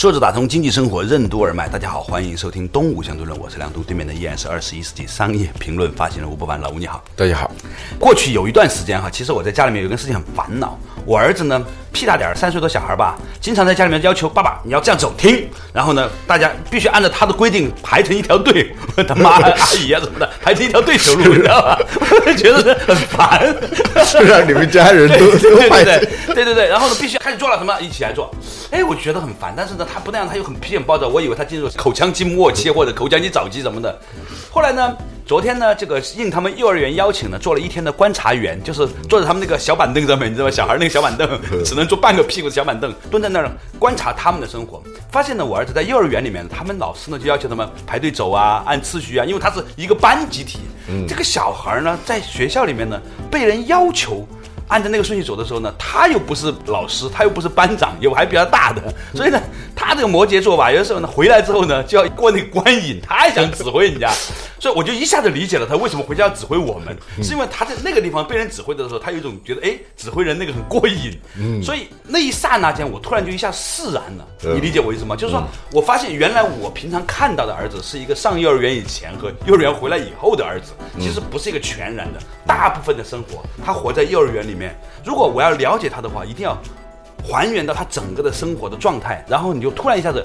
[0.00, 7.50] 说着打通经济生活任督二脉，大家好，欢迎收听东吴相对论，我是梁东，对面的依然是二十一世纪商业评论发行人吴伯凡，老吴你好，大家好。
[7.98, 18.74] 过去有一段时间哈，其实我在家里面有一个事情很烦恼，我儿子呢屁大点儿，三岁多小孩吧，经常在家里面要求爸爸你要这样走，听，然后呢大家必须按照他的规定排成一条队，
[19.06, 21.78] 他妈阿姨啊什么的排成一条队走路，你知道吧？
[22.10, 23.54] 我 觉得很烦，
[24.24, 28.32] 让你们家人都对对都排对对对对对，然后呢必须开始做了什么一起来做，
[28.70, 33.98] 哎，我就觉得很烦，但是呢他不那样，他又很皮很暴躁，我以为他进入口腔期末期或者口腔期早期什么的，
[34.50, 34.96] 后来呢。
[35.30, 40.50] 昨天呢，这个应他们幼儿园邀请呢，做了一天的观察员，就是坐在他们那个小板凳上面，你知道吗？
[40.50, 44.82] 小孩那个小板凳 只能坐半个屁股的小板凳，蹲在那儿观察他们的生活。
[45.12, 50.58] 发现呢，我儿子在幼儿园里面，他们老师呢就要求他们排队走啊，按次序啊，因为他是一个班集体。
[51.06, 54.26] 这个小孩呢，在学校里面呢，被人要求。
[54.70, 58.82] 按照那个顺序走的时候呢，他又不是老师，他又不是班长，有还比较大的，
[59.14, 59.40] 所以呢，
[59.74, 64.12] 他这个摩羯座吧，有的时候呢，回来之后呢，就要过那个观瘾，他也想指挥人家，
[64.60, 71.18] 所以我就一下子理解了他为什么回家要指挥我们，是因为他在那个地方被人指挥的时候，他有一种觉得，哎，指挥人那个很过瘾，
[71.60, 74.26] 所以那一刹那间，我突然就一下释然了。
[74.54, 75.16] 你理解我意思吗？
[75.16, 84.59] 就是说我发现原来我平常看到的儿子是一个上幼儿园以前和幼儿园回来以后的儿子，其实不是一个全然的，大部分的生活他活在幼儿园里面。
[85.04, 86.58] 如果我要了解他的话，一定要
[87.22, 90.24] 还原到他整个的生活的状态，然后你就突然一下子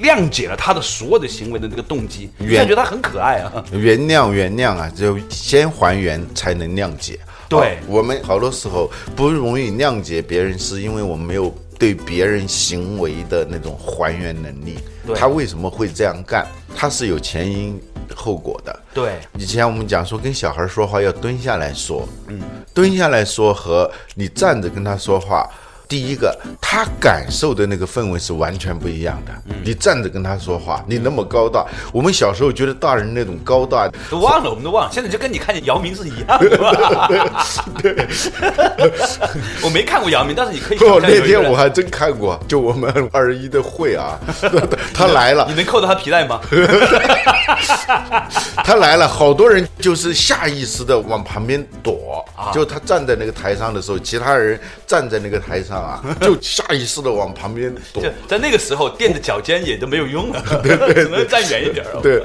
[0.00, 3.64] 谅解了他的所有的行为的这个动机，你原觉得他很可爱啊。
[3.72, 7.18] 原谅原谅啊，就先还原才能谅解。
[7.46, 14.78] 对哦我们好多时候不容易谅解别人，是因为我们没有对别人行为的那种还原能力。
[15.14, 16.46] 他为什么会这样干？
[16.74, 17.78] 他是有前因
[18.16, 18.80] 后果的。
[18.94, 22.40] 对，以前我们讲说跟小孩说话要蹲下来说，嗯，
[22.72, 25.46] 蹲下来说和你站着跟他说话，
[25.86, 29.32] 第一个他感受的那个氛围是完全不一样的。
[29.62, 34.90] 你站着跟他说话，你那么高大，我们小时候觉得大人那种高大，都忘了，我们都忘了。
[34.92, 37.08] 现在就跟你看见姚明是一样的吧？
[37.82, 37.94] 对，
[39.62, 44.18] 我没看过姚明，但是你可以想哦，象有一个人那天我还真看过，就我们二一的会啊，
[44.94, 46.40] 他来了你，能扣到他皮带吗？
[48.64, 58.10] 他来了，好多人就是下意识的往旁边躲，啊就他站在那个台上的时候，其他人站在那个台上啊， 就下意识的往旁边躲 就。
[58.28, 60.42] 在那个时候，垫着脚尖也都没有用了，
[60.94, 62.00] 只能站远一点儿。
[62.02, 62.22] 对，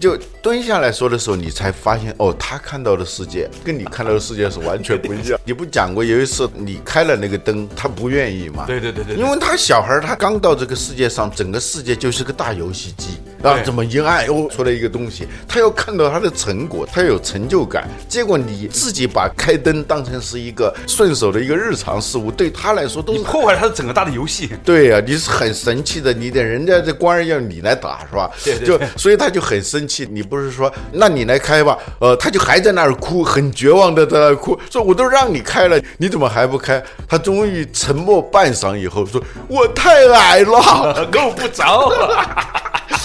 [0.00, 5.38] 就蹲下来说的时候，你才发现哦，他看到的世界跟你看到的世界是完全不一样。
[5.44, 8.64] 你不讲过有一次你开了那个灯，他不愿意嘛？
[8.66, 17.88] 对对对对对因为他小孩他刚到这个世界上，整个世界就是个大游戏机啊，对怎么一按哦出来一个东西，他要看到他的成果，他要有成就感。
[18.08, 24.50] 结果你自己把开灯当成是一个顺手的一个日常事物，对他来说都是你破坏了他的整个大的游戏。
[24.64, 28.30] 对呀、你是很神气的，你得人家这官儿要你来打是吧？
[28.42, 30.08] 就对对就所以他就很生气。
[30.10, 31.76] 你不是说那你来开吧？
[32.00, 36.82] 呃，他就还在那儿哭，很绝望的在那儿哭，说我都让你开了，你怎么还不开？
[37.08, 41.08] 他终于沉默半晌以后说：“我太矮了。
[41.12, 41.92] 够不着。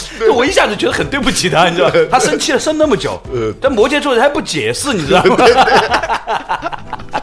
[0.20, 1.96] 就我一下子觉得很对不起他，你知道吧？
[2.12, 3.22] 他生气了生那么久，
[3.62, 5.38] 但摩羯座人还不解释，你知道吗？”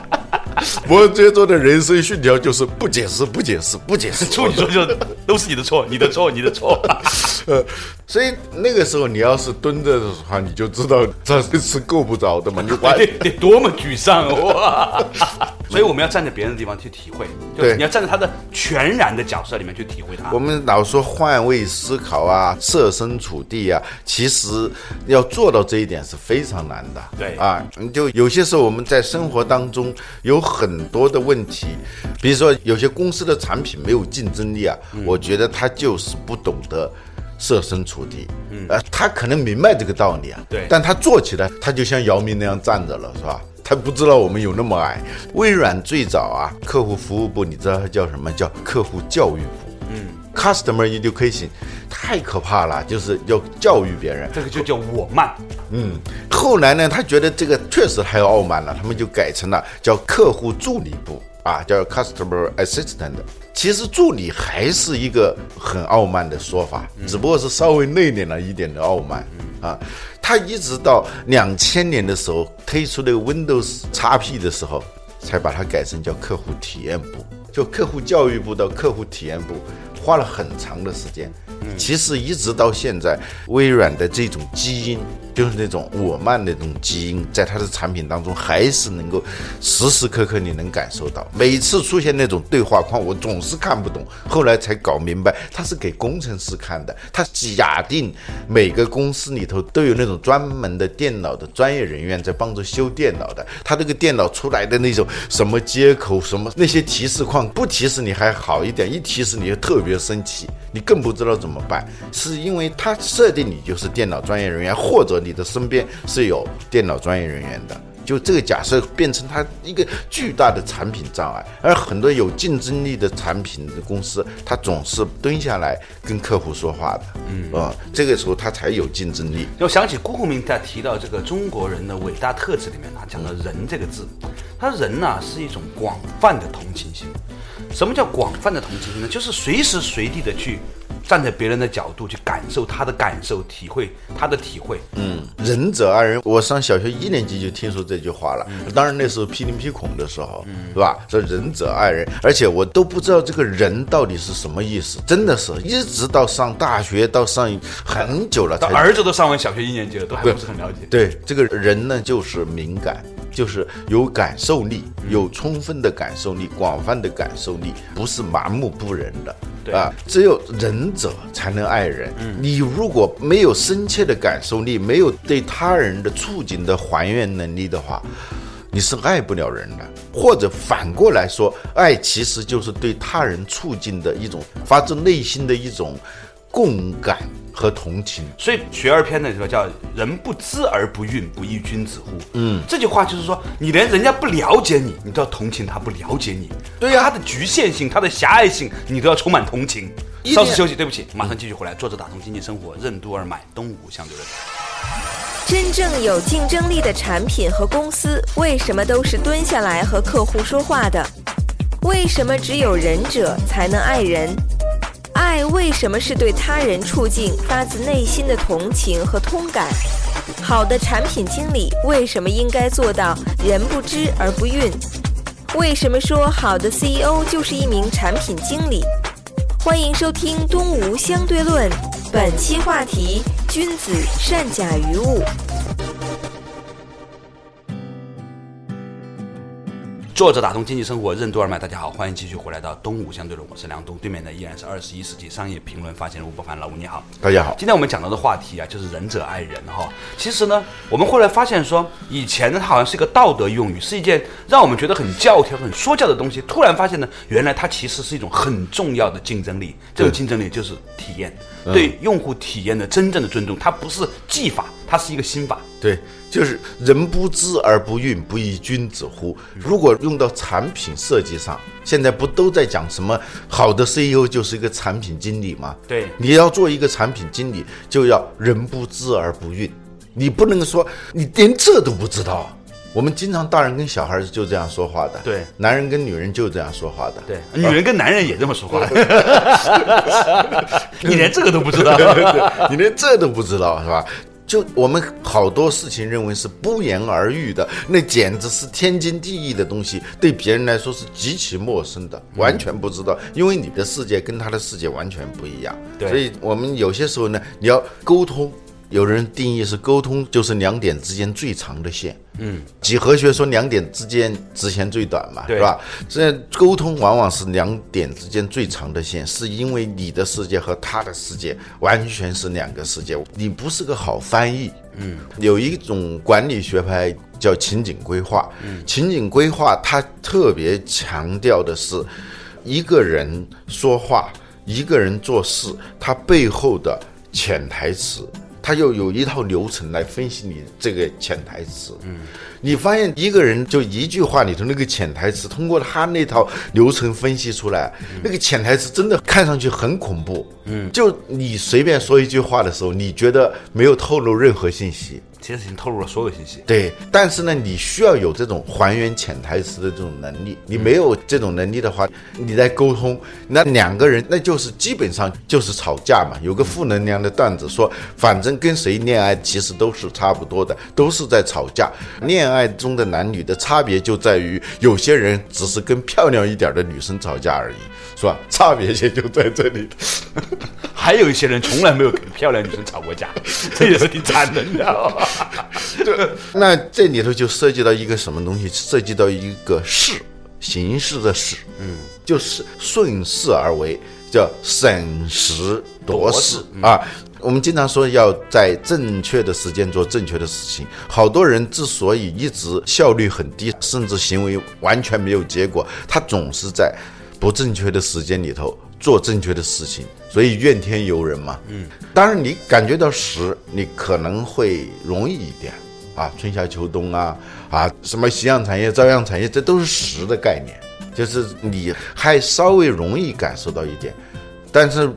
[0.87, 4.25] 摩羯座的人生信条就是不解释，不解释，不解释。
[4.27, 4.87] 处女座就
[5.27, 6.81] 都是你的错，你的错，你的错。
[7.47, 7.65] 呃，
[8.07, 15.03] 所以那个时候你要是蹲着的话，你就知道这是够不着的嘛，你完得 得多么沮丧哇！
[15.71, 20.39] 所以我们要站在别人的地方去体会，就对你要站在他的全然的角色里面去体会他我。
[20.39, 24.71] 们老说换位思考啊，设身处地啊，其实
[25.07, 27.01] 要做到这一点是非常难的。
[27.17, 31.69] 对啊，你就有些时候我们在生活当中有很多的问题，
[32.21, 34.77] 比如说有些公司的产品没有竞争力啊，
[35.07, 36.91] 我觉得他就是不懂得。
[37.43, 43.41] 设身处地，嗯，呃，他可能明白这个道理啊，对但他做起来，他就像姚明那样站着了，是吧？
[43.65, 45.01] 他不知道我们有那么矮。
[45.33, 48.31] 微软最早啊，客户服务部，你知道它叫什么？
[48.33, 49.70] 叫客户教育部。
[50.33, 51.49] 嗯，customer education
[51.89, 54.31] 太可怕了，就是要教育别人。
[54.33, 55.35] 这个就叫我慢。
[55.71, 55.99] 嗯，
[56.31, 61.23] 后来呢，他觉得这个确实太傲慢了，他们就改成了叫客户助理部。
[61.43, 63.13] 啊，叫 customer assistant。
[63.55, 69.27] 其实助理还是一个很傲慢的说法，只不过是稍微内敛了一点的傲慢
[69.63, 69.79] 啊。
[70.21, 74.85] 他一直到两千年的时候推出那个 Windows XP 的时候，
[75.19, 79.55] 才把它改成叫客户体验部，就客户教育部到客户体验部，
[80.03, 81.31] 花了很长的时间。
[81.77, 83.19] 其实一直到现在，
[83.49, 84.99] 微软的这种基因，
[85.35, 89.23] 就是那种我慢那种基因，在它的产品当中还是能够
[89.61, 91.27] 时时刻刻你能感受到。
[91.33, 96.95] 每次出现那种对话框，我总是看不懂，后来才搞明白，它是给工程师看的。
[97.13, 98.13] 它假定
[98.49, 103.47] 每个公司里头都有那种专门的电脑的专业人员在帮着修电脑的。
[103.65, 111.87] 它这个电脑出来的那种什么接口、什么那些提示框，不提示你还好一点，一提示你就特别生气，你更不知道怎么办。
[112.13, 121.45] 是因为它设定你就是电脑专业人员，或者你的身边是有电脑专业人员的，就这个假设变成它一个巨大的产品障碍。
[121.63, 129.47] 而很多有竞争力的产品的公司，它总是蹲下来跟客户说话的，嗯啊，这个时候它才有竞争力。
[129.59, 134.07] 我想起辜鸿铭在提到这个中国人的伟大特质里面，他讲到“人”这个字，
[134.59, 137.07] 他人呢是一种广泛的同情心。
[137.73, 139.09] 什么叫广泛的同情心呢？
[139.09, 140.59] 就是随时随地的去。
[141.11, 144.79] 站在别人的角度去感受他的感受，体会他的体会。
[144.93, 148.47] 嗯，仁者爱人，我上小学一年级就听说这句话了。
[148.73, 150.99] 当然那时候批林批孔的时候，嗯是吧？
[151.09, 157.51] 说仁者爱人，而且我都不知道这个人到底是什么意思，真的是一直到上大学，到上
[157.85, 160.87] 很久了，他儿子都上完小学一年级了，都还不是很了解。
[160.89, 169.35] 对，这个人呢，就是敏感，就是有感受力，有充分的感受力，广泛的感受力，不是麻木不仁的。
[169.73, 172.13] 啊，只有仁者才能爱人。
[172.41, 178.03] 你如果没有深切的感受力，没有对他人的处境的还原能力的话，
[178.73, 179.85] 你是爱不了人的。
[180.13, 185.97] 或者反过来说，爱其实就是对他人处境的一种发自内心的一种
[186.51, 187.19] 共感。
[187.61, 196.49] 和同情，所以《学而篇》的时候叫“人不知而不愠，不亦君子乎？”嗯，这句话就是说，你连人家不了解你，你都要同情他不了解你。
[196.81, 199.93] 对呀，他的局限性，他的狭隘性，你都要充满同情。
[200.25, 201.75] 稍事休息，对不起，马上继续回来。
[201.75, 204.27] 作者打通经济生活，任督二脉，东吴相对论。
[205.47, 211.07] 真正有竞争力的产品和公司，为什么都是蹲下来和客户说话的？
[211.83, 214.35] 为什么只有仁者才能爱人？
[215.15, 219.69] 爱为什么是对他人处境发自内心的同情和通感？
[220.43, 224.71] 好的产品经理为什么应该做到人不知而不愠？
[225.57, 228.83] 为什么说好的 CEO 就是一名产品经理？
[229.63, 231.69] 欢迎收听《东吴相对论》，
[232.13, 235.23] 本期话题：君子善假于物。
[240.21, 247.55] 作者打通经济生活任督二脉，大家好，欢迎继续回来到东吴相对论，我是梁东，对面的依然是二十一世纪商业评论发现人吴伯凡，老吴你好，大家好。
[247.59, 249.89] 今天我们讲到的话题啊，就是仁者爱人哈。
[250.19, 256.43] 其实呢，我们后来发现说，以前呢，它好像是一个道德用语，是一件让我们觉得很教条、很说教的东西。
[256.43, 259.75] 突然发现呢，原来它其实是一种很重要的竞争力。
[259.95, 261.35] 这种竞争力就是体验，
[261.65, 263.59] 对用户体验的真正的尊重。
[263.59, 265.59] 它不是技法，它是一个心法。
[265.81, 265.99] 对。
[266.31, 269.37] 就是人不知而不愠，不亦君子乎？
[269.55, 273.19] 如果用到产品设计上，现在不都在讲什么
[273.49, 275.75] 好的 CEO 就是一个产品经理吗？
[275.89, 279.71] 对，你要做一个产品经理，就要人不知而不愠，
[280.15, 282.49] 你不能说你连这都不知道。
[282.93, 288.85] 我们经常大人跟小孩就这样说话的，对，男人跟女人就这样说话的，对，女人跟男人也这么说话。
[291.01, 291.97] 你连这个都不知道，
[292.69, 294.05] 你连这都不知道是吧？
[294.51, 305.73] 就我们好多事情认为是不言而喻的，那简直是天经地义的东西，对别人来说是极其陌生的，完全不知道，因为你的世界跟他的世界完全不一样。
[306.01, 308.53] 所以我们有些时候呢，你要沟通。
[308.91, 315.81] 有人定义是沟通就是两点之间最长的线，嗯，几何学说两点之间直线最短嘛，是吧？
[316.09, 331.95] 这沟通往往是两点之间最长的线，是因为你的世界和他的世界完全是两个世界，你不是个好翻译，嗯，有一种管理学派叫情景规划，嗯，情景规划它特别强调的是
[332.65, 334.33] 一个人说话，
[334.65, 338.29] 一个人做事，他背后的潜台词。
[338.71, 341.99] 他又有一套流程来分析你这个潜台词。
[342.05, 342.19] 嗯，
[342.61, 350.47] 你发现一个人就一句话里头那个潜台词，通过他那套流程分析出来，那个潜台词真的看上去很恐怖。
[350.67, 356.63] 嗯，就你随便说一句话的时候，你觉得没有透露任何信息，其实已经透露了所有信息。
[356.67, 360.57] 对，但是呢，你需要有这种还原潜台词的这种能力。
[360.67, 366.39] 你没有这种能力的话，你在沟通，那两个人那就是基本上就是吵架嘛。
[366.43, 371.91] 有个负能量的段子说，反正跟谁恋爱其实都是差不多的，都是在吵架。
[372.23, 377.77] 恋爱中的男女的差别就在于，有些人只是跟漂亮一点的女生吵架而已，
[378.15, 378.37] 是吧？
[378.51, 379.89] 差别也就在这里。
[380.95, 383.27] 还有一些人从来没有跟漂亮女生吵过架，
[383.75, 385.27] 这也是挺惨的，你知道吗？
[386.55, 388.69] 那这里头就涉及到一个什么东西？
[388.73, 390.21] 涉及到一个势，
[390.61, 393.99] 形势的势，嗯，就是顺势而为，
[394.31, 397.01] 叫审时度势啊。
[397.41, 400.87] 我们经常说要在正确的时间做正确的事情。
[401.09, 406.95] 好多人之所以一直效率很低，甚至行为完全没有结果，他总是在
[407.39, 411.59] 不正确的时间里头做正确的事情，所以怨天尤人嘛。
[411.69, 415.73] 嗯，当然你感觉到时，你可能会容易一点
[416.15, 417.37] 啊，春夏秋冬啊
[417.71, 420.79] 啊，什么夕阳产业、朝阳产业，这都是时的概念，
[421.15, 424.15] 就是你还稍微容易感受到一点，
[424.71, 425.11] 但是。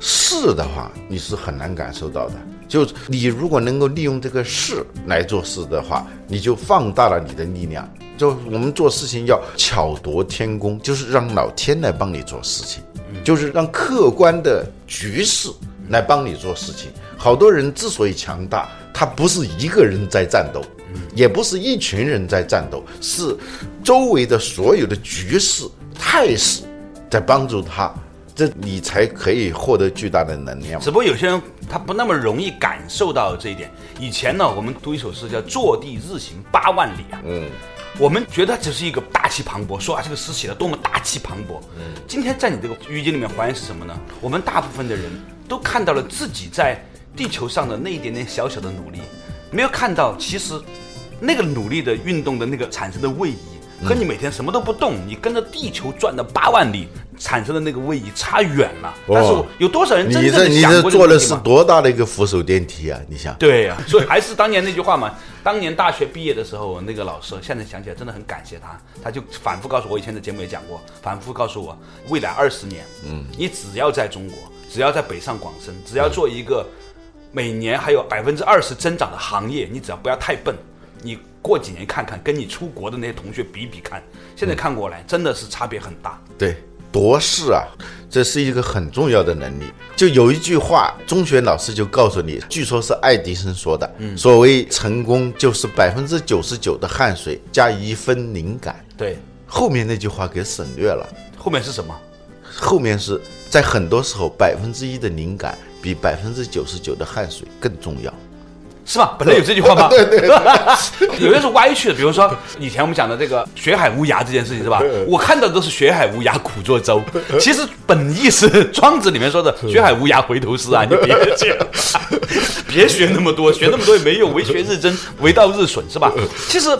[0.00, 2.34] 势的话，你是很难感受到的。
[2.68, 7.88] 就你如果能够利用这个势来做事的话，你就放大了你的力量。
[8.16, 12.82] 就我们做事情要巧夺天工，就是让老天来帮你做事情，
[13.24, 15.48] 就是让客观的局势
[15.88, 16.90] 来帮你做事情。
[17.16, 20.62] 好多人之所以强大，他不是一个人在战斗，
[21.14, 23.36] 也不是一群人在战斗，是
[23.82, 25.64] 周围的所有的局势
[25.94, 26.64] 态势
[27.08, 27.94] 在帮助他。
[28.38, 30.80] 这你才可以获得巨大的能量。
[30.80, 33.68] 只不过有些人他不那么容易感受到这一点。
[33.98, 37.50] 以前呢，我们读一首诗叫“坐地日行八万里”啊，嗯，
[37.98, 41.58] 我们觉得只是一个大气磅礴，说啊这个诗写的多么大气磅礴。
[41.76, 43.92] 嗯，今天在你这个语境里面还原是什么呢？
[44.20, 45.10] 我们大部分的人
[45.48, 46.80] 都看到了自己在
[47.16, 49.00] 地球上的那一点点小小的努力，
[49.50, 50.54] 没有看到其实
[51.18, 53.57] 那个努力的运动的那个产生的位移。
[53.84, 58.94] 和你每天什么都不动，你跟着地球转的八万里，产生的那个位移差远了。
[59.06, 63.00] 但是有多少人真正的想过这个你这坐的是多大的一个扶手电梯啊？
[63.08, 63.34] 你想？
[63.36, 65.14] 对呀，所以还是当年那句话嘛。
[65.44, 74.36] 当年大学毕业的时候，那个老师现在想起来真的很感谢他，他就反复告诉我，以前的节目也讲过，反复告诉我，未来二十年，嗯，你只要在中国，
[74.70, 76.66] 只要在北上广深，只要做一个
[77.32, 80.54] 每年还有百分之二十增长的行业，你只要不要太笨，
[81.02, 81.16] 你。
[81.40, 84.02] 过几年看看，跟你出国的那些同学比比看，
[84.36, 86.20] 现在看过来真的是差别很大。
[86.36, 86.56] 对，
[86.90, 87.62] 博士啊，
[88.10, 89.64] 这是一个很重要的能力。
[89.96, 98.84] 就有一句话，中学老师就告诉你，据说是爱迪生说的，所谓成功就是百分之九十九的汗水加一分灵感。
[98.96, 99.16] 对，
[99.46, 101.08] 后面那句话给省略了。
[101.36, 101.94] 后面是什么？
[102.60, 108.12] 后面是在很多时候，百分之一的灵感比百分之九十九的汗水更重要。
[108.88, 109.14] 是吧？
[109.18, 109.88] 本来有这句话吗？
[109.90, 111.94] 对 对，对 有些是歪曲的。
[111.94, 114.82] 比如说以前我们讲的这个“学海无涯”这件事情，是吧？
[115.06, 117.02] 我看到都是“学海无涯苦作舟”，
[117.38, 120.88] 其实本意是庄子里面说的“学海无涯回头是岸”。
[120.90, 121.58] 你别学，
[122.66, 124.32] 别学那么多，学那么多也没用。
[124.32, 126.10] 为学日增，为道日损，是吧？
[126.48, 126.70] 其实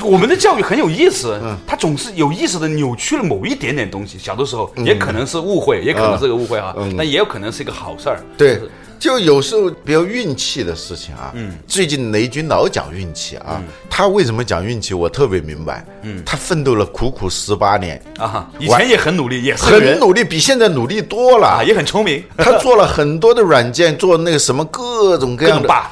[0.00, 4.16] 我们的教育很有意思，它总是有意识的扭曲了某一点点东西。
[4.18, 8.18] 小的时候也可能是误会，也可能是个误会哈，但也有可能是一个好事儿。
[8.38, 8.60] 对。
[9.00, 14.92] 就有时候比较运气的事情啊，嗯，最近雷军老讲运气啊，他为什么讲运气？
[14.92, 22.22] 我特别明白，嗯，他奋斗了苦苦十八年啊，以前也很努力，也是很努力，比现在努力多了，啊也很聪明。
[22.36, 25.90] 他做了很多的软件，做那个什么各种各样的霸，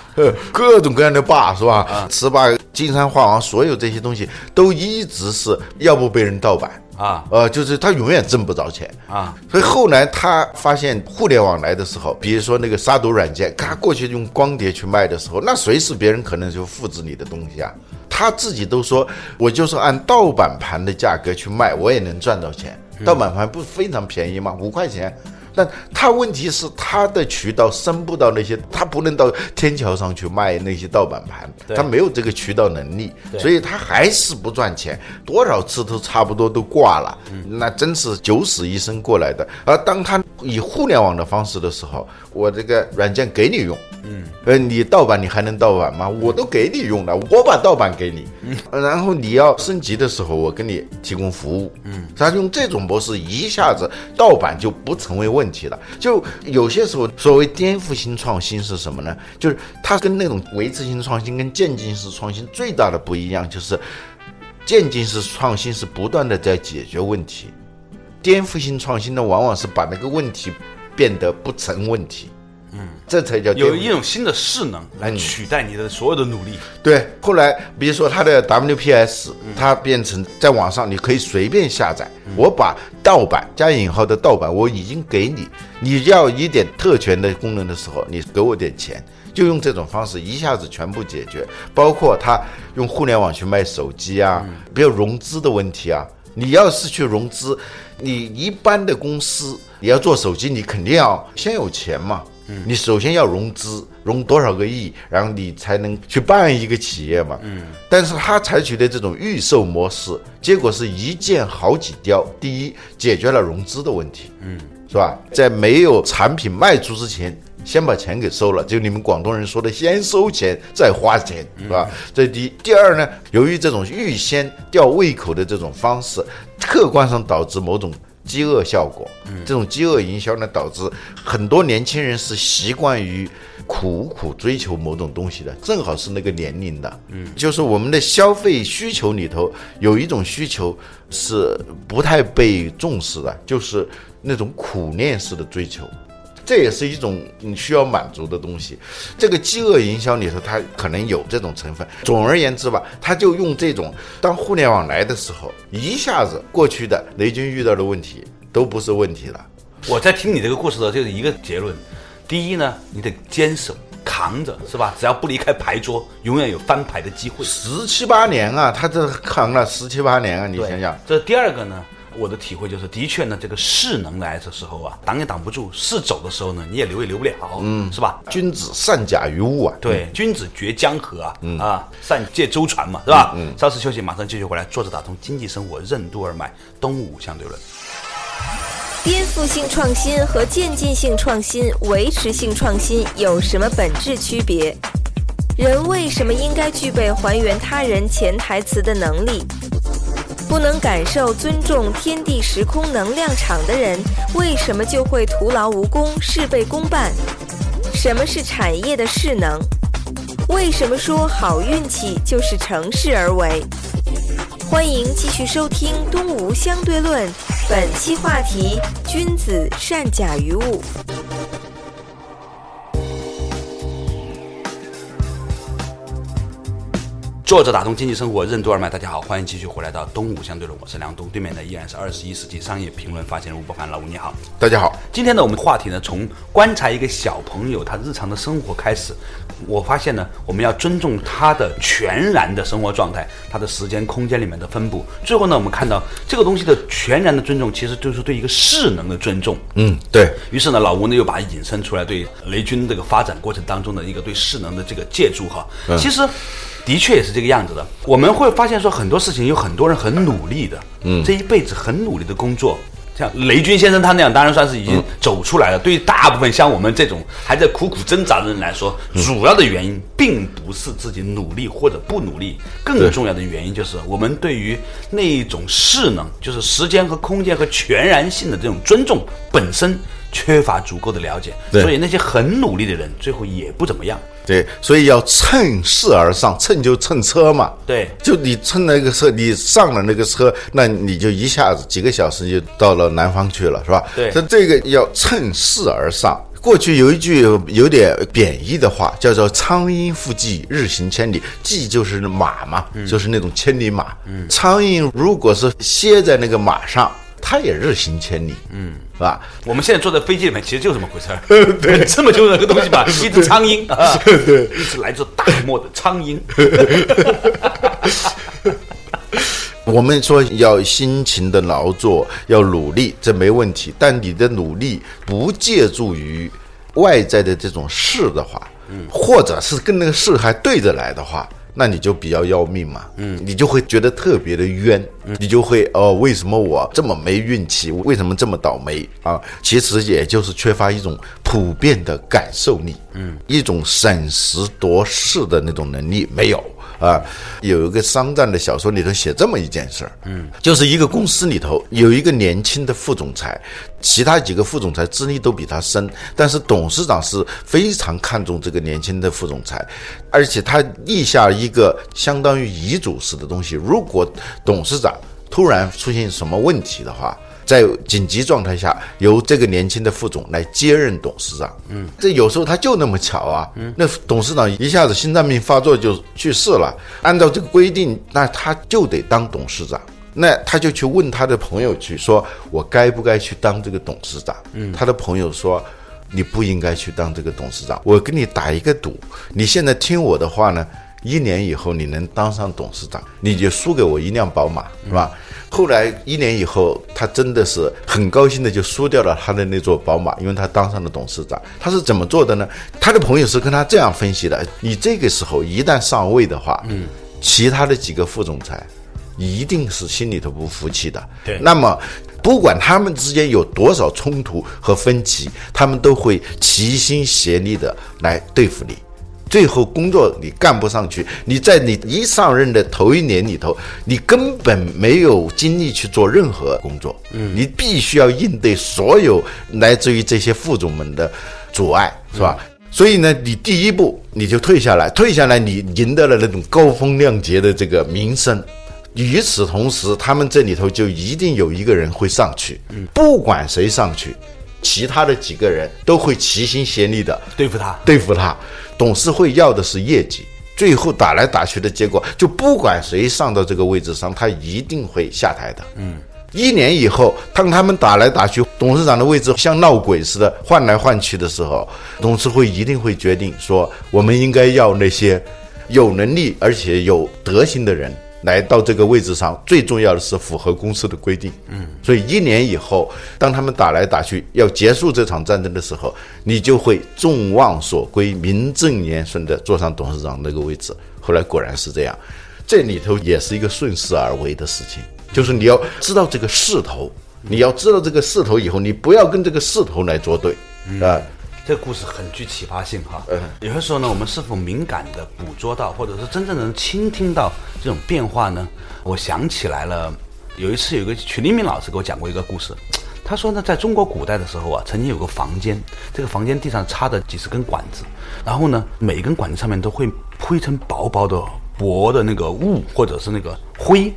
[0.52, 2.06] 各种各样的霸是吧？
[2.10, 6.70] 十八金山画王，所有这些东西都一直是要不被人盗版。
[6.98, 17.72] 啊，呃，就是他永远挣不着钱啊，所以后来他发现互联网来的时候，比如说那个杀毒软件，他过去用光碟去卖的时候，那随时别人可能就复制你的东西啊。
[18.10, 19.06] 他自己都说，
[19.38, 22.76] 我就是按盗版盘的价格去卖，我也能赚到钱。
[23.04, 24.56] 盗版盘不非常便宜吗？
[24.58, 25.16] 五块钱。
[25.58, 34.96] 但他问题是他的渠道升不到那些，他不能到天桥上去卖那些盗版盘，他没有这个渠道能力，所以他还是不赚钱，
[35.26, 39.44] 多少次都差不多都挂了，那真是九死一生过来的。
[39.64, 43.76] 而当他以互联网的方式的时候，我这个软件给你用。
[44.04, 46.08] 嗯，呃，你盗版你还能盗版吗？
[46.08, 55.80] 我都给你用了，我把盗版给你，嗯，然后你要升级的时候，我给你提供服务，嗯，他用这种模式一下子盗版就不成为问题问题了。
[55.98, 59.16] 就有些时候，所谓颠覆性创新是什么呢？
[59.38, 63.80] 就是它跟那种维持性创新跟渐进式创新最大的不一样，就是
[64.66, 67.46] 渐进式创新是不断的在解决问题，
[68.20, 70.52] 颠覆性创新呢，往往是把那个问题
[70.94, 72.28] 变得不成问题。
[72.72, 76.58] 嗯，这才叫有一种新的势能来取代你的所有的努力。
[76.82, 82.08] 对，后来比如说它的 WPS，它变成在网上你可以随便下载。
[82.37, 85.48] 我把盗版加引号的盗版我已经给你，
[85.80, 89.02] 你要一点特权的功能的时候，你给我点钱。
[89.34, 92.40] 就用这种方式一下子全部解决，包括他
[92.75, 94.44] 用互联网去卖手机啊，
[94.75, 96.04] 比如融资的问题啊。
[96.34, 97.58] 你要是去融资，
[97.98, 102.22] 你一般的公司你要做手机，你肯定要先有钱嘛。
[102.64, 107.38] 你首先要融资，融多少个亿，然后你才能去办一个企业嘛。
[107.42, 107.62] 嗯。
[107.88, 112.26] 但是他采取的这种预售模式，结果是一箭好几雕。
[112.40, 115.18] 第一，解决了融资的问题，嗯，是吧？
[115.32, 117.38] 在没有产品卖出之前。
[117.64, 121.86] 先把钱给收了，就你们广东人说的“先收钱再花钱”，是吧？
[122.14, 122.52] 这第一。
[122.62, 126.24] 第二呢，由于这种预先吊胃口的这种方式，
[126.58, 127.92] 客观上导致某种
[128.28, 129.11] 饥饿效果。
[129.44, 130.88] 这种饥饿营销呢，导致
[131.25, 133.28] 很多年轻人是习惯于
[133.66, 137.00] 苦苦追求某种东西的，正好是那个年龄的。
[137.08, 140.76] 嗯，就是我们的消费需求里头有一种需求
[141.11, 143.88] 是不太被重视的，就是
[144.23, 145.88] 那种苦练式的追求。
[146.48, 148.78] 这也是一种你需要满足的东西，
[149.18, 151.86] 这个饥饿营销里头，它可能有这种成分。
[152.04, 159.44] 总而言之吧，他就用这种，当互联网来的时候，一下子过去的雷军遇到的问题都不是问题了。
[159.88, 161.76] 我在听你这个故事的时候，就是一个结论：
[162.26, 164.94] 第一呢，你得坚守扛着，是吧？
[164.98, 167.44] 只要不离开牌桌，永远有翻牌的机会。
[167.44, 170.98] 十七八年啊，他这扛了十七八年啊，你想想。
[171.06, 171.84] 这第二个呢？
[172.16, 178.20] 我的体会就是，的确呢，这个势能来的时候啊，挡也挡不住；势走的时候呢，你也留也留不了，嗯，是吧？
[178.30, 183.32] 君子善假于物啊，对，君子绝江河啊，嗯啊，善借舟船嘛，是吧？
[183.36, 184.64] 嗯，稍事休息，马上继续回来。
[184.70, 187.58] 坐着打通经济生活任督二脉，东吴相对论。
[189.04, 194.76] 颠覆性创新和渐进性创新、维持性创新有什么本质区别？
[195.56, 199.44] 人为什么应该具备还原他人潜台词的能力？
[200.48, 203.98] 不能感受尊重天地时空能量场的人，
[204.34, 207.12] 为什么就会徒劳无功、事倍功半？
[207.92, 209.61] 什么是产业的势能？
[210.48, 213.62] 为什么说好运气就是乘势而为？
[214.70, 217.28] 欢迎继续收听《东吴相对论》，
[217.68, 220.82] 本期话题：君子善假于物。
[227.48, 234.94] 作者打通经济生活任督二脉，大家好，欢迎继续回来到东吴相对论，我是梁东，对面的依然是二十一世纪商业评论发现人吴伯凡，老吴你好，大家好。
[235.11, 239.14] 今天呢，我们话题呢，从观察一个小朋友他日常的生活开始，
[239.66, 245.02] 我发现呢，我们要尊重他的全然的生活状态，他的时间空间里面的分布。
[245.24, 249.56] 最后呢，我们看到这个东西的全然的尊重，其实就是对一个势能的尊重。
[249.76, 256.20] 嗯，对于是呢，老吴呢又把它引申出来，对雷军这个发展过程当中的一个对势能的这个借助哈，其实。
[256.88, 257.87] 的确也是这个样子的。
[258.07, 262.79] 我们会发现说很多事情有很多人很努力的，嗯，这一辈子很努力的工作，
[263.14, 265.79] 像雷军先生他那样，当然算是已经走出来了。
[265.79, 274.79] 对于大部分像我们这种还在苦苦挣扎的人来说，主要的原因并不是自己努力或者不努力，更重要的原因就是我们对于
[275.11, 279.98] 那一种势能，就是时间和空间和全然性的这种尊重本身
[280.30, 284.18] 缺乏足够的了解，所以那些很努力的人最后也不怎么样。
[284.46, 287.72] 对，所以要趁势而上，趁就趁车嘛。
[287.86, 294.02] 对，就你趁那个车，你上了那个车，那你就一下子几个小时就到了南方去了，是吧？
[294.16, 296.40] 对，那这个要趁势而上。
[296.60, 301.42] 过去有一句有点贬义的话，叫做“苍蝇附骥，日行千里”。
[301.62, 304.14] 骥就是马嘛，就是那种千里马。
[304.26, 307.10] 嗯，苍蝇如果是歇在那个马上。
[307.40, 309.40] 它也日行千里，嗯，是吧？
[309.64, 311.40] 我们现在坐在飞机里面，其实就这么回事儿。
[311.83, 316.38] 对，这么就那个东西吧， 一只苍蝇啊，对，一只来自大漠的苍蝇。
[319.85, 323.92] 我们说要辛勤的劳作，要努力，这没问题。
[323.98, 326.48] 但你的努力不借助于
[326.94, 331.48] 外在的这种事的话，嗯，或者是跟那个事还对着来的话。
[331.78, 335.00] 那你就比较要命嘛，嗯，你就会觉得特别的冤，
[335.38, 337.92] 你就会哦，为什么我这么没运气？
[337.92, 339.40] 为什么这么倒霉啊？
[339.62, 346.60] 其实也就是缺乏一种普遍的感受力，嗯，一种审时度势的那种能力没有。
[346.98, 347.22] 啊，
[347.61, 353.61] 有一个商战的小说里头写这么一件事儿，嗯，就是一个公司里头有一个年轻的副总裁，
[354.00, 359.87] 其他几个副总裁资历都比他深，但是董事长是非常看重这个年轻的副总裁，
[360.30, 364.30] 而且他立下一个相当于遗嘱式的东西，如果
[364.64, 365.14] 董事长
[365.50, 367.38] 突然出现什么问题的话。
[367.68, 371.70] 在紧急状态下，由这个年轻的副总来接任董事长。
[371.90, 373.68] 嗯，这有时候他就那么巧啊。
[373.74, 380.00] 嗯，那董事长一下子心脏病发作就去世了，按照这个规定，那他就得当董事长。
[380.33, 385.85] 那他就去问他的朋友去说：“我该不该去当这个董事长？”嗯，他的朋友说
[386.33, 388.00] ：“你不应该去当这个董事长。
[388.02, 389.18] 我跟你打一个赌，
[389.50, 390.87] 你现在听我的话呢，
[391.22, 395.31] 一年以后你能当上董事长，你就输给我一辆宝马，是吧？”
[395.70, 401.61] 后来一年以后，他真的是很高兴的就输掉了他的那座宝马，因为他当上了董事长。
[401.78, 402.66] 他是怎么做的呢？
[402.98, 407.07] 他的朋友是跟他这样分析的：你这个时候一旦上位的话，嗯，
[407.40, 408.83] 其他的几个副总裁。
[409.40, 411.28] 一定是心里头不服气的。
[411.44, 411.96] 对，那么
[412.42, 418.96] 不管他们之间有多少冲突和分歧，他们都会齐心协力的来对付你。
[419.48, 427.14] 最后工作你干不上去，你在你一上任的头一年里头，你根本没有精力去做任何工作。
[427.32, 431.30] 嗯，你必须要应对所有来自于这些副总们的
[431.72, 432.56] 阻碍，是吧？
[432.90, 438.62] 所以呢，你第一步你就退下来，退下来你赢得了那种高风亮节的这个名声。
[439.14, 442.80] 与此同时，他们这里头就一定有一个人会上去，
[443.12, 444.34] 不管谁上去，
[444.88, 448.57] 其他的几个人都会齐心协力的对付他，对付他。
[448.96, 450.46] 董事会要的是业绩，
[450.79, 455.85] 最后打来打去的结果，就不管谁上到这个位置上，他一定会下台的。
[455.96, 456.16] 嗯，
[456.53, 461.87] 一年以后，当他们打来打去，董事长的位置像闹鬼似的换来换去的时候，
[462.18, 465.40] 董事会一定会决定说，我们应该要那些
[465.88, 468.11] 有能力而且有德行的人。
[468.42, 471.53] 来到这个位置上，最重要的是符合公司的规定。
[471.68, 480.94] 嗯，所以一年以后，当他们打来打去要结束这场战争的时候，你就会众望所归、名正言顺地坐上董事长那个位置。
[481.20, 482.16] 后来果然是这样，
[482.66, 487.11] 这里头也是一个顺势而为的事情，就是你要知道这个势头，
[487.42, 490.55] 你要知道这个势头以后，你不要跟这个势头来作对
[491.03, 491.20] 啊。
[491.68, 493.22] 这个故事很具启发性哈。
[493.61, 497.52] 有些时候呢，我们是否敏感的捕捉到，或者是真正能倾听到
[497.85, 498.66] 这种变化呢？
[499.04, 500.11] 我想起来了，
[500.57, 502.74] 有一次有个曲黎明老师给我讲过一个故事。
[503.22, 505.78] 他说呢，在中国古代的时候啊，曾经有个房间，
[506.14, 508.02] 这个房间地上插着几十根管子，
[508.46, 511.38] 然后呢，每一根管子上面都会铺一层薄薄的
[511.76, 514.11] 薄的那个雾或者是那个灰。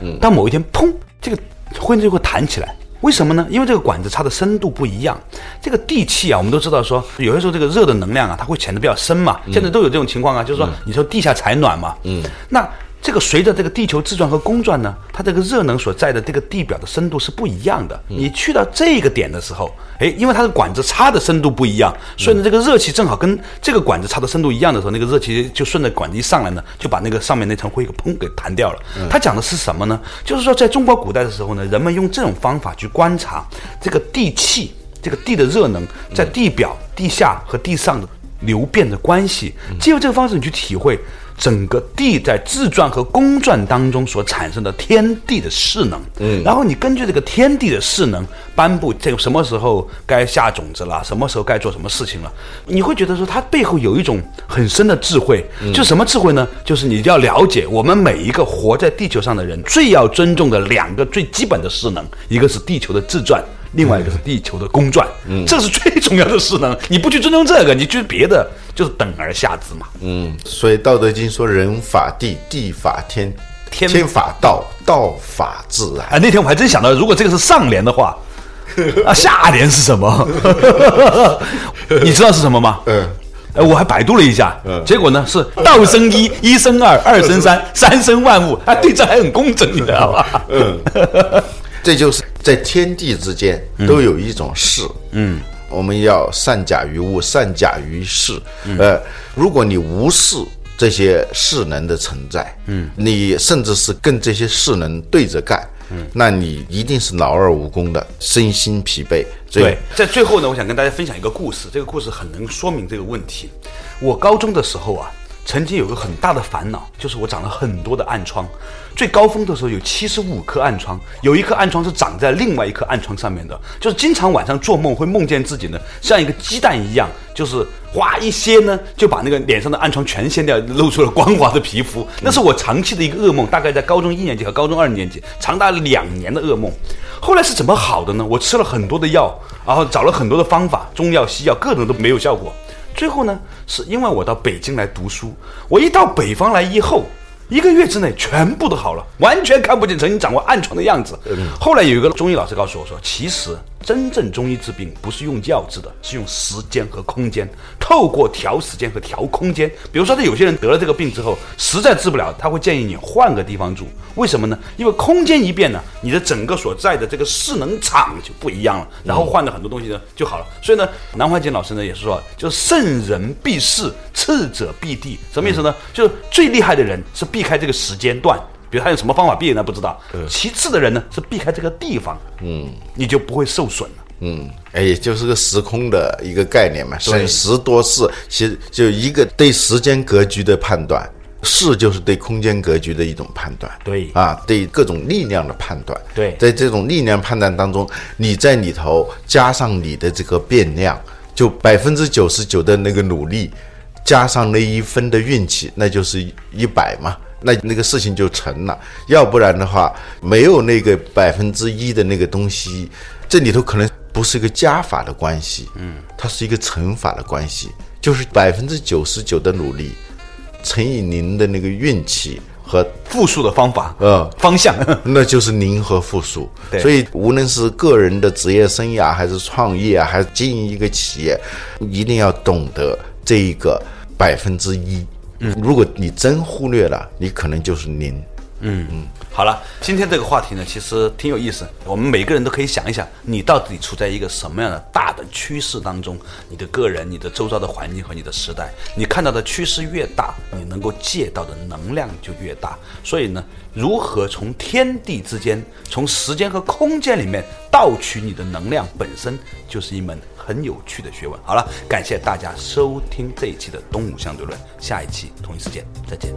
[0.00, 0.20] 嗯。
[0.20, 1.42] 到某一天，砰，这个
[1.80, 2.76] 灰就会弹起来。
[3.02, 3.46] 为什么呢？
[3.50, 5.16] 因为这个管子插的深度不一样。
[5.60, 9.38] 这个地气啊，我们都知道说，有些时候这个热的能量啊，它会潜得比较深嘛。
[9.52, 11.94] 现在都有这种情况啊，就是说，你说地下采暖嘛。
[12.04, 12.22] 嗯。
[12.48, 12.68] 那。
[13.02, 18.00] 这个随着这个地球自转和公转呢，它这个热能所在的这个地表的深度是不一样的。
[18.06, 28.78] 你去到这个点的时候，哎，因为它的管子插的深度不一样，所以呢，这个热气正好跟这个管子插的深度一样的时候，那个热气就顺着管子一上来呢，就把那个上面那层灰给砰给弹掉了。
[29.10, 30.00] 它讲的是什么呢？
[30.24, 33.44] 就是说，在中国古代的时候呢，人们用这种方法去观察
[33.80, 35.84] 这个地气，这个地的热能
[36.14, 38.06] 在地表、地下和地上的
[38.42, 40.96] 流变的关系，借由这个方式你去体会。
[41.36, 52.32] 整个地在自转和公转当中所产生的天地的势能，嗯，然后你根据这个天地的势能颁布这个什么时候该下种子了，什么时候该做什么事情了，
[52.66, 56.46] 你会觉得说它背后有一种很深的智慧，就什么智慧呢？
[56.64, 63.42] 就是你要了解我们每一个活在地球上的人最要尊重的两个最基本的势能，一个是地球的自转。
[63.72, 66.76] 另外一个是地球的公转，嗯，这是最重要的势能。
[66.88, 69.86] 你不去尊重这个，你去别的就是等而下之嘛。
[70.00, 73.32] 嗯，所以《道德经》说：“人法地，地法天，
[73.70, 78.14] 天法道，道法自然。”啊，那天我还真想到，如果这个是上联的话，
[79.06, 80.28] 啊，下联是什么？
[82.02, 82.80] 你知道是什么吗？
[82.86, 83.08] 嗯，
[83.54, 84.54] 哎，我还百度了一下，
[84.84, 88.58] 结果呢是道生一，一生二，二生三，三生万物。
[88.66, 90.42] 啊，对，这还很工整，你知道吧？
[90.50, 90.78] 嗯。
[91.84, 98.32] 这就是在天地之间都有一种势，嗯，我们要善假于物，善假于势。
[98.78, 99.00] 呃，
[99.34, 100.36] 如果你无视
[100.76, 109.24] 这些势能的存在，嗯，你甚至是跟这些势能对着干，嗯，那你一定是劳而无功的，身心疲惫。
[109.50, 113.48] 对，在最后呢，我想跟大家分享一个故事，这个故事很能说明这个问题。
[114.00, 115.10] 我高中的时候啊。
[115.44, 118.46] 曾经有个很大的烦恼，就是我长了很多的暗疮。
[118.94, 132.06] 最高峰的时候有七十五颗暗疮，有一颗暗疮是长在另外一颗暗疮上面的，就是经常晚上做梦会梦见自己呢像一个鸡蛋一样，就是哗一掀呢就把那个脸上的暗疮全掀掉，露出了光滑的皮肤。
[132.20, 136.70] 那是我长期的一个噩梦，大概在高中一年级和高中二年级，长达两年的噩梦。
[137.20, 138.24] 后来是怎么好的呢？
[138.24, 139.34] 我吃了很多的药，
[139.66, 142.52] 然后找了很多的方法，中药西药各种都没有效果。
[142.94, 145.34] 最后呢，是因为我到北京来读书，
[145.68, 147.04] 我一到北方来以后，
[147.48, 151.18] 一个月之内全部都好了，完全看不见曾经长过暗疮的样子。
[151.60, 159.68] 后来有一个中医老师告诉我说，其实真正中医治病不是用药治的，是用时间和空间，透过调时间和调空间。
[159.90, 163.86] 比如说，他有些人得了这个病之后，实在治不了，他会建议你换个地方住。
[164.14, 164.58] 为什么呢？
[164.76, 170.46] 因为空间一变呢，你的整个所在的这个势能场就不一样了，然后换了很多东西呢就好了。
[170.62, 175.74] 所以呢，南怀瑾老师呢也是说，就是圣人避世，次者避地，什么意思呢？
[175.92, 178.38] 就是最厉害的人是避开这个时间段，
[178.72, 179.62] 比如他用什么方法避呢？
[179.62, 180.00] 不知道。
[180.26, 183.96] 其次的人呢是避开这个地方，嗯，你就不会受损了。
[184.20, 191.06] 嗯，哎，也就是个时空的一个概念嘛，审时度势，其实就一个对时间格局的判断，
[191.42, 200.98] 势就是对空间格局的一种判断，对啊，对各种力量的判断，对在这种力量判断当中，你在里头加上你的这个变量，
[201.34, 203.50] 就百分之九十九的那个努力，
[204.02, 207.14] 加上那一分的运气，那就是一百嘛。
[207.42, 212.90] 那那个事情就成了，要不然的话，没有那个百分之一的那个东西，
[213.28, 219.92] 这里头可能不是一个加法的关系，嗯，它是一个乘法的关系，就是百分之九十九的努力
[220.62, 226.80] 乘以零的那个运气和复数的方法，呃方向，那就是零和复数对。
[226.80, 231.38] 所以无论是个人的职业生涯，还是创业啊，还是经营一个企业，
[231.80, 233.82] 一定要懂得这一个
[234.16, 235.04] 百分之一。
[235.44, 238.14] 嗯，如果你真忽略了，你可能就是零。
[238.64, 241.66] 嗯嗯好了，今天这个话题呢，其实挺有意思。
[241.84, 246.16] 我们每个人都可以想一想，你到底处在一个什么样的大的趋势当中？
[246.48, 252.78] 你的个人、你的周遭的环境和你的时代，你看到的趋势越大，你能够借到的能量就越大。
[253.02, 259.36] 所以呢，如何从天地之间、从时间和空间里面盗取你的能量，本身
[259.68, 261.38] 就是一门很有趣的学问。
[261.44, 266.32] 好了，感谢大家收听这一期的《东吴相对论》，下一期同一时间再见。